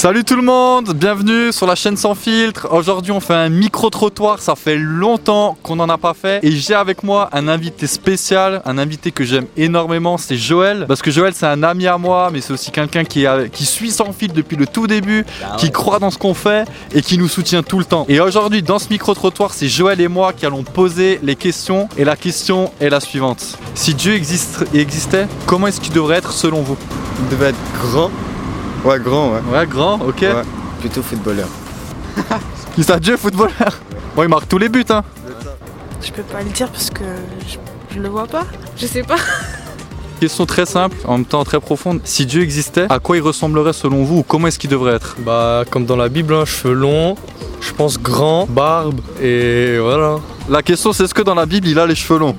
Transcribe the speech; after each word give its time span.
Salut 0.00 0.24
tout 0.24 0.36
le 0.36 0.40
monde, 0.40 0.94
bienvenue 0.94 1.52
sur 1.52 1.66
la 1.66 1.74
chaîne 1.74 1.98
sans 1.98 2.14
filtre. 2.14 2.68
Aujourd'hui 2.72 3.12
on 3.12 3.20
fait 3.20 3.34
un 3.34 3.50
micro-trottoir, 3.50 4.40
ça 4.40 4.54
fait 4.54 4.78
longtemps 4.78 5.58
qu'on 5.62 5.76
n'en 5.76 5.90
a 5.90 5.98
pas 5.98 6.14
fait. 6.14 6.42
Et 6.42 6.52
j'ai 6.52 6.72
avec 6.72 7.02
moi 7.02 7.28
un 7.34 7.48
invité 7.48 7.86
spécial, 7.86 8.62
un 8.64 8.78
invité 8.78 9.12
que 9.12 9.24
j'aime 9.24 9.44
énormément, 9.58 10.16
c'est 10.16 10.38
Joël. 10.38 10.86
Parce 10.88 11.02
que 11.02 11.10
Joël 11.10 11.34
c'est 11.34 11.44
un 11.44 11.62
ami 11.62 11.86
à 11.86 11.98
moi, 11.98 12.30
mais 12.32 12.40
c'est 12.40 12.54
aussi 12.54 12.70
quelqu'un 12.70 13.04
qui, 13.04 13.26
suit 13.66 13.90
sans 13.90 14.10
filtre 14.14 14.34
depuis 14.34 14.56
le 14.56 14.66
tout 14.66 14.86
début, 14.86 15.26
qui 15.58 15.70
croit 15.70 15.98
dans 15.98 16.10
ce 16.10 16.16
qu'on 16.16 16.32
fait 16.32 16.66
et 16.94 17.02
qui 17.02 17.18
nous 17.18 17.28
soutient 17.28 17.62
tout 17.62 17.78
le 17.78 17.84
temps. 17.84 18.06
Et 18.08 18.20
aujourd'hui 18.20 18.62
dans 18.62 18.78
ce 18.78 18.88
micro-trottoir, 18.88 19.52
c'est 19.52 19.68
Joël 19.68 20.00
et 20.00 20.08
moi 20.08 20.32
qui 20.32 20.46
allons 20.46 20.62
poser 20.62 21.20
les 21.22 21.36
questions. 21.36 21.90
Et 21.98 22.04
la 22.04 22.16
question 22.16 22.72
est 22.80 22.88
la 22.88 23.00
suivante. 23.00 23.58
Si 23.74 23.92
Dieu 23.92 24.14
existe, 24.14 24.64
existait, 24.72 25.28
comment 25.44 25.66
est-ce 25.66 25.82
qu'il 25.82 25.92
devrait 25.92 26.16
être 26.16 26.32
selon 26.32 26.62
vous? 26.62 26.78
Il 27.18 27.28
devait 27.28 27.50
être 27.50 27.58
grand. 27.82 28.10
Ouais, 28.84 28.98
grand, 28.98 29.32
ouais. 29.32 29.40
Ouais, 29.52 29.66
grand, 29.66 30.00
ok. 30.00 30.20
Ouais. 30.22 30.42
Plutôt 30.80 31.02
footballeur. 31.02 31.48
Il 32.78 32.84
ça 32.84 32.98
Dieu 32.98 33.16
footballeur 33.16 33.78
Bon 34.16 34.22
il 34.22 34.28
marque 34.28 34.48
tous 34.48 34.58
les 34.58 34.68
buts 34.68 34.84
hein 34.90 35.02
Je 36.00 36.10
peux 36.12 36.22
pas 36.22 36.42
le 36.42 36.50
dire 36.50 36.68
parce 36.68 36.88
que 36.90 37.04
je, 37.46 37.56
je 37.94 38.00
le 38.00 38.08
vois 38.08 38.26
pas. 38.26 38.44
Je 38.76 38.86
sais 38.86 39.02
pas. 39.02 39.16
Question 40.20 40.44
très 40.44 40.66
simple, 40.66 40.96
en 41.06 41.16
même 41.18 41.24
temps 41.24 41.42
très 41.44 41.60
profonde. 41.60 42.00
Si 42.04 42.26
Dieu 42.26 42.42
existait, 42.42 42.86
à 42.90 42.98
quoi 42.98 43.16
il 43.16 43.20
ressemblerait 43.22 43.72
selon 43.72 44.04
vous? 44.04 44.18
Ou 44.18 44.22
comment 44.22 44.48
est-ce 44.48 44.58
qu'il 44.58 44.68
devrait 44.68 44.94
être? 44.94 45.16
Bah, 45.20 45.64
comme 45.70 45.86
dans 45.86 45.96
la 45.96 46.10
Bible, 46.10 46.34
hein, 46.34 46.44
cheveux 46.44 46.74
longs, 46.74 47.16
je 47.62 47.72
pense 47.72 47.98
grand, 47.98 48.46
barbe, 48.46 49.00
et 49.22 49.78
voilà. 49.78 50.16
La 50.48 50.62
question 50.62 50.92
c'est 50.92 51.04
est-ce 51.04 51.14
que 51.14 51.22
dans 51.22 51.34
la 51.34 51.46
Bible 51.46 51.68
il 51.68 51.78
a 51.78 51.86
les 51.86 51.94
cheveux 51.94 52.18
longs? 52.18 52.36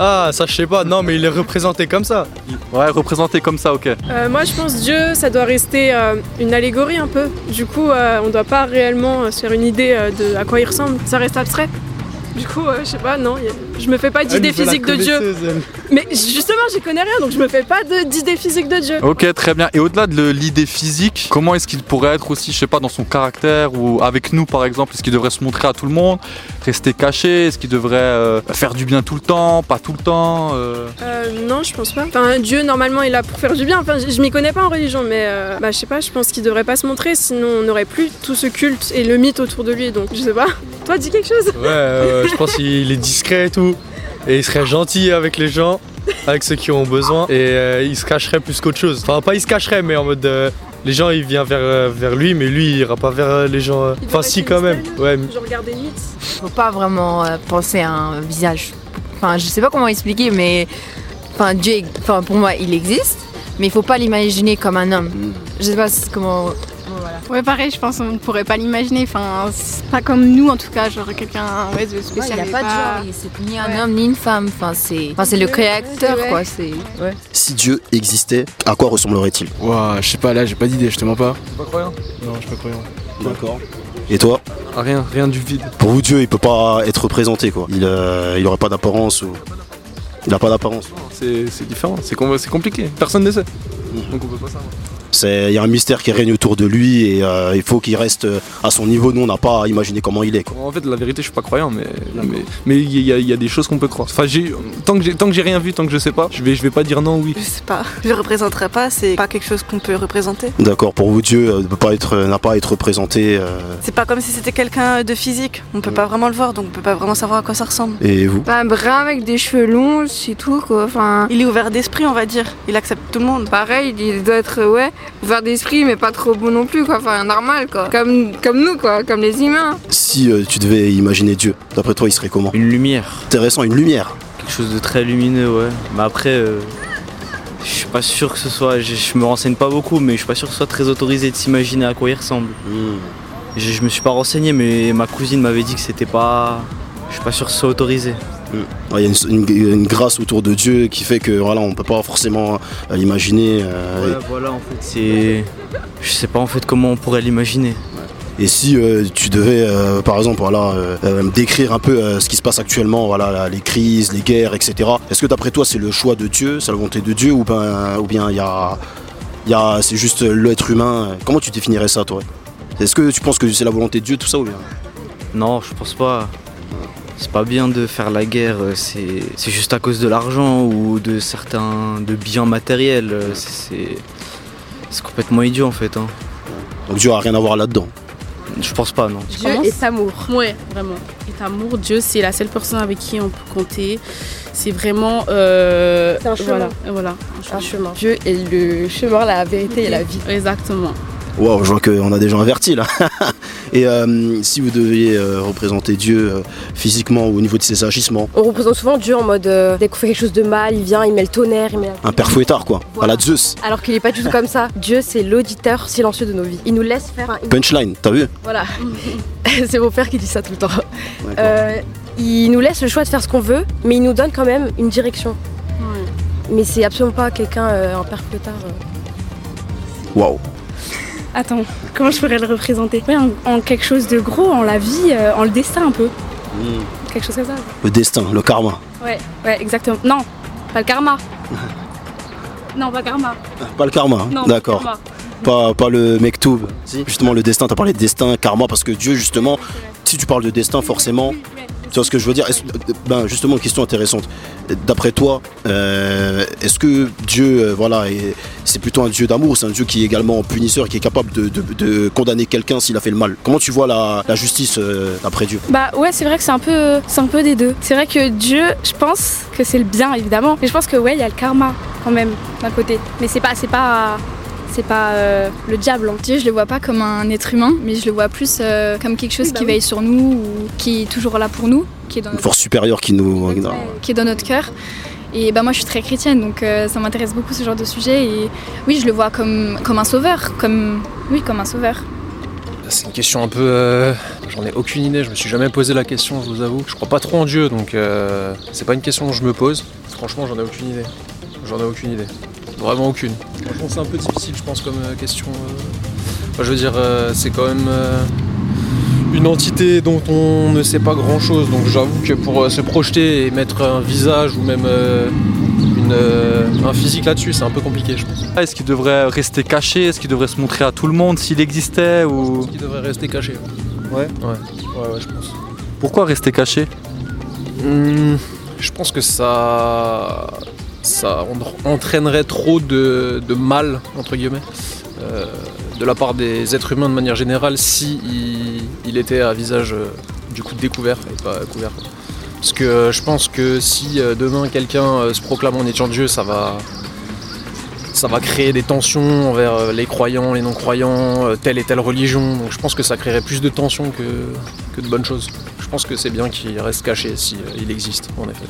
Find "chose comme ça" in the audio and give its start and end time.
237.26-237.54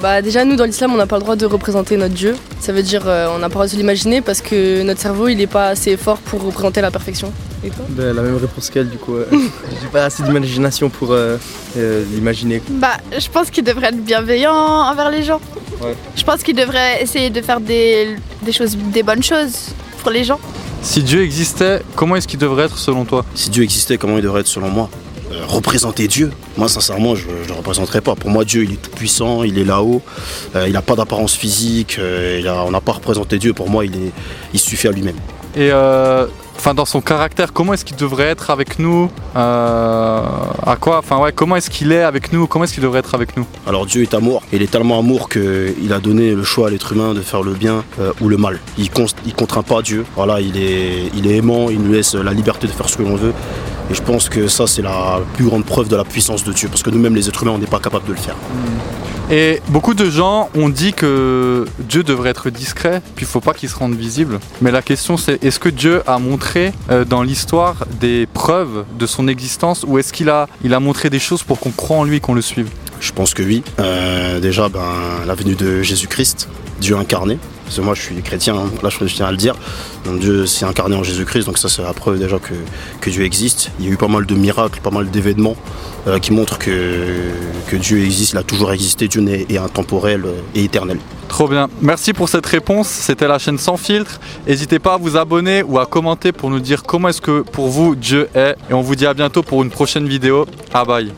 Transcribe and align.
Bah 0.00 0.22
déjà 0.22 0.44
nous 0.46 0.56
dans 0.56 0.64
l'islam 0.64 0.94
on 0.94 0.96
n'a 0.96 1.06
pas 1.06 1.16
le 1.16 1.22
droit 1.22 1.36
de 1.36 1.44
représenter 1.44 1.96
notre 1.98 2.14
Dieu. 2.14 2.34
Ça 2.58 2.72
veut 2.72 2.82
dire 2.82 3.02
euh, 3.06 3.28
on 3.34 3.38
n'a 3.38 3.48
pas 3.50 3.60
le 3.60 3.66
droit 3.66 3.66
de 3.66 3.76
l'imaginer 3.76 4.22
parce 4.22 4.40
que 4.40 4.82
notre 4.82 5.00
cerveau 5.00 5.28
il 5.28 5.40
est 5.40 5.46
pas 5.46 5.68
assez 5.68 5.96
fort 5.98 6.16
pour 6.18 6.42
représenter 6.42 6.80
la 6.80 6.90
perfection. 6.90 7.30
Et 7.62 7.68
toi 7.68 7.84
Ben, 7.90 8.14
la 8.16 8.22
même 8.22 8.36
réponse 8.36 8.70
qu'elle, 8.70 8.88
du 8.88 8.96
coup. 8.96 9.16
euh, 9.16 9.26
J'ai 9.30 9.88
pas 9.92 10.04
assez 10.06 10.22
d'imagination 10.22 10.88
pour 10.88 11.12
euh, 11.12 11.36
euh, 11.76 12.02
l'imaginer. 12.14 12.62
Bah, 12.70 12.96
je 13.18 13.28
pense 13.28 13.50
qu'il 13.50 13.62
devrait 13.64 13.88
être 13.88 14.02
bienveillant 14.02 14.54
envers 14.54 15.10
les 15.10 15.22
gens. 15.22 15.40
Ouais. 15.82 15.94
Je 16.16 16.24
pense 16.24 16.42
qu'il 16.42 16.56
devrait 16.56 17.02
essayer 17.02 17.28
de 17.28 17.42
faire 17.42 17.60
des, 17.60 18.16
des 18.42 18.52
choses, 18.52 18.76
des 18.78 19.02
bonnes 19.02 19.22
choses 19.22 19.74
pour 20.02 20.10
les 20.10 20.24
gens. 20.24 20.40
Si 20.80 21.02
Dieu 21.02 21.20
existait, 21.22 21.82
comment 21.94 22.16
est-ce 22.16 22.26
qu'il 22.26 22.38
devrait 22.38 22.64
être 22.64 22.78
selon 22.78 23.04
toi? 23.04 23.26
Si 23.34 23.50
Dieu 23.50 23.62
existait, 23.64 23.98
comment 23.98 24.16
il 24.16 24.22
devrait 24.22 24.40
être 24.40 24.46
selon 24.46 24.70
moi? 24.70 24.88
Euh, 25.32 25.44
Représenter 25.46 26.08
Dieu 26.08 26.30
Moi, 26.56 26.68
sincèrement, 26.68 27.14
je 27.14 27.26
ne 27.28 27.46
le 27.46 27.52
représenterais 27.54 28.00
pas. 28.00 28.14
Pour 28.16 28.30
moi, 28.30 28.44
Dieu, 28.44 28.64
il 28.64 28.72
est 28.72 28.82
tout 28.82 28.90
puissant, 28.90 29.42
il 29.44 29.58
est 29.58 29.64
là-haut, 29.64 30.02
euh, 30.56 30.66
il 30.66 30.72
n'a 30.72 30.82
pas 30.82 30.96
d'apparence 30.96 31.34
physique, 31.34 31.96
euh, 31.98 32.38
il 32.40 32.48
a- 32.48 32.64
on 32.64 32.70
n'a 32.72 32.80
pas 32.80 32.92
représenté 32.92 33.38
Dieu. 33.38 33.52
Pour 33.52 33.70
moi, 33.70 33.84
il, 33.84 33.94
est, 33.94 34.12
il 34.52 34.58
suffit 34.60 34.88
à 34.88 34.92
lui-même. 34.92 35.16
Et 35.56 35.72
enfin 36.56 36.74
dans 36.74 36.84
son 36.84 37.00
caractère, 37.00 37.52
comment 37.52 37.72
est-ce 37.74 37.84
qu'il 37.84 37.96
devrait 37.96 38.26
être 38.28 38.50
avec 38.50 38.78
nous 38.78 39.10
À 39.34 40.76
quoi 40.80 40.98
Enfin 40.98 41.18
ouais, 41.18 41.32
comment 41.32 41.56
est-ce 41.56 41.70
qu'il 41.70 41.90
est 41.90 42.02
avec 42.02 42.32
nous 42.32 42.46
Comment 42.46 42.64
est-ce 42.66 42.74
qu'il 42.74 42.82
devrait 42.84 43.00
être 43.00 43.16
avec 43.16 43.36
nous? 43.36 43.44
Alors 43.66 43.84
Dieu 43.84 44.02
est 44.02 44.14
amour, 44.14 44.42
il 44.52 44.62
est 44.62 44.70
tellement 44.70 45.00
amour 45.00 45.28
qu'il 45.28 45.92
a 45.92 45.98
donné 45.98 46.34
le 46.36 46.44
choix 46.44 46.68
à 46.68 46.70
l'être 46.70 46.92
humain 46.92 47.14
de 47.14 47.20
faire 47.20 47.42
le 47.42 47.54
bien 47.54 47.82
ou 48.20 48.28
le 48.28 48.36
mal. 48.36 48.60
Il 48.78 48.84
ne 48.84 49.32
contraint 49.32 49.62
pas 49.64 49.82
Dieu, 49.82 50.04
voilà, 50.14 50.40
il 50.40 50.56
est, 50.56 51.10
il 51.16 51.26
est 51.26 51.36
aimant, 51.36 51.68
il 51.68 51.80
nous 51.80 51.92
laisse 51.92 52.14
la 52.14 52.32
liberté 52.32 52.68
de 52.68 52.72
faire 52.72 52.88
ce 52.88 52.96
que 52.96 53.02
l'on 53.02 53.16
veut. 53.16 53.32
Et 53.90 53.94
je 53.94 54.02
pense 54.02 54.28
que 54.28 54.48
ça 54.48 54.66
c'est 54.66 54.82
la 54.82 55.20
plus 55.34 55.44
grande 55.44 55.64
preuve 55.64 55.88
de 55.88 55.96
la 55.96 56.04
puissance 56.04 56.44
de 56.44 56.52
Dieu, 56.52 56.68
parce 56.68 56.82
que 56.82 56.90
nous-mêmes 56.90 57.14
les 57.14 57.28
êtres 57.28 57.42
humains 57.42 57.52
on 57.52 57.58
n'est 57.58 57.66
pas 57.66 57.80
capable 57.80 58.06
de 58.06 58.12
le 58.12 58.18
faire. 58.18 58.36
Et 59.30 59.60
beaucoup 59.68 59.94
de 59.94 60.10
gens 60.10 60.50
ont 60.56 60.68
dit 60.68 60.92
que 60.92 61.64
Dieu 61.78 62.02
devrait 62.02 62.30
être 62.30 62.50
discret, 62.50 63.00
puis 63.14 63.24
il 63.24 63.28
faut 63.28 63.40
pas 63.40 63.54
qu'il 63.54 63.68
se 63.68 63.76
rende 63.76 63.94
visible. 63.94 64.40
Mais 64.60 64.70
la 64.70 64.82
question 64.82 65.16
c'est 65.16 65.42
est-ce 65.44 65.58
que 65.58 65.68
Dieu 65.68 66.02
a 66.06 66.18
montré 66.18 66.72
euh, 66.90 67.04
dans 67.04 67.22
l'histoire 67.22 67.84
des 68.00 68.26
preuves 68.32 68.84
de 68.98 69.06
son 69.06 69.28
existence 69.28 69.84
ou 69.86 69.98
est-ce 69.98 70.12
qu'il 70.12 70.30
a, 70.30 70.48
il 70.64 70.74
a 70.74 70.80
montré 70.80 71.10
des 71.10 71.20
choses 71.20 71.42
pour 71.42 71.60
qu'on 71.60 71.70
croie 71.70 71.98
en 71.98 72.04
lui, 72.04 72.20
qu'on 72.20 72.34
le 72.34 72.42
suive? 72.42 72.68
Je 73.00 73.12
pense 73.12 73.32
que 73.34 73.42
oui. 73.42 73.62
Euh, 73.78 74.40
déjà, 74.40 74.68
ben, 74.68 74.80
la 75.26 75.34
venue 75.34 75.54
de 75.54 75.82
Jésus-Christ, 75.82 76.48
Dieu 76.80 76.96
incarné. 76.96 77.38
Parce 77.70 77.78
que 77.78 77.84
moi, 77.84 77.94
je 77.94 78.02
suis 78.02 78.20
chrétien, 78.20 78.56
hein, 78.56 78.68
là, 78.82 78.88
je 78.90 79.04
tiens 79.04 79.26
à 79.26 79.30
le 79.30 79.36
dire. 79.36 79.54
Donc, 80.04 80.18
Dieu 80.18 80.44
s'est 80.44 80.64
incarné 80.64 80.96
en 80.96 81.04
Jésus-Christ, 81.04 81.44
donc 81.44 81.56
ça, 81.56 81.68
c'est 81.68 81.82
la 81.82 81.92
preuve 81.92 82.18
déjà 82.18 82.36
que, 82.40 83.08
Dieu 83.10 83.22
existe. 83.22 83.70
Il 83.78 83.86
y 83.86 83.88
a 83.88 83.92
eu 83.92 83.96
pas 83.96 84.08
mal 84.08 84.26
de 84.26 84.34
miracles, 84.34 84.80
pas 84.80 84.90
mal 84.90 85.08
d'événements 85.08 85.54
euh, 86.08 86.18
qui 86.18 86.32
montrent 86.32 86.58
que, 86.58 87.30
Dieu 87.74 88.04
existe, 88.04 88.32
il 88.32 88.38
a 88.38 88.42
toujours 88.42 88.72
existé. 88.72 89.06
Dieu 89.06 89.24
est 89.48 89.56
intemporel 89.56 90.24
euh, 90.24 90.32
et 90.56 90.64
éternel. 90.64 90.98
Trop 91.28 91.46
bien. 91.46 91.68
Merci 91.80 92.12
pour 92.12 92.28
cette 92.28 92.46
réponse. 92.46 92.88
C'était 92.88 93.28
la 93.28 93.38
chaîne 93.38 93.56
Sans 93.56 93.76
filtre. 93.76 94.18
N'hésitez 94.48 94.80
pas 94.80 94.94
à 94.94 94.96
vous 94.96 95.16
abonner 95.16 95.62
ou 95.62 95.78
à 95.78 95.86
commenter 95.86 96.32
pour 96.32 96.50
nous 96.50 96.58
dire 96.58 96.82
comment 96.82 97.06
est-ce 97.06 97.20
que 97.20 97.42
pour 97.42 97.68
vous 97.68 97.94
Dieu 97.94 98.28
est. 98.34 98.56
Et 98.68 98.74
on 98.74 98.80
vous 98.80 98.96
dit 98.96 99.06
à 99.06 99.14
bientôt 99.14 99.44
pour 99.44 99.62
une 99.62 99.70
prochaine 99.70 100.08
vidéo. 100.08 100.44
Ah 100.74 100.84
bye. 100.84 101.12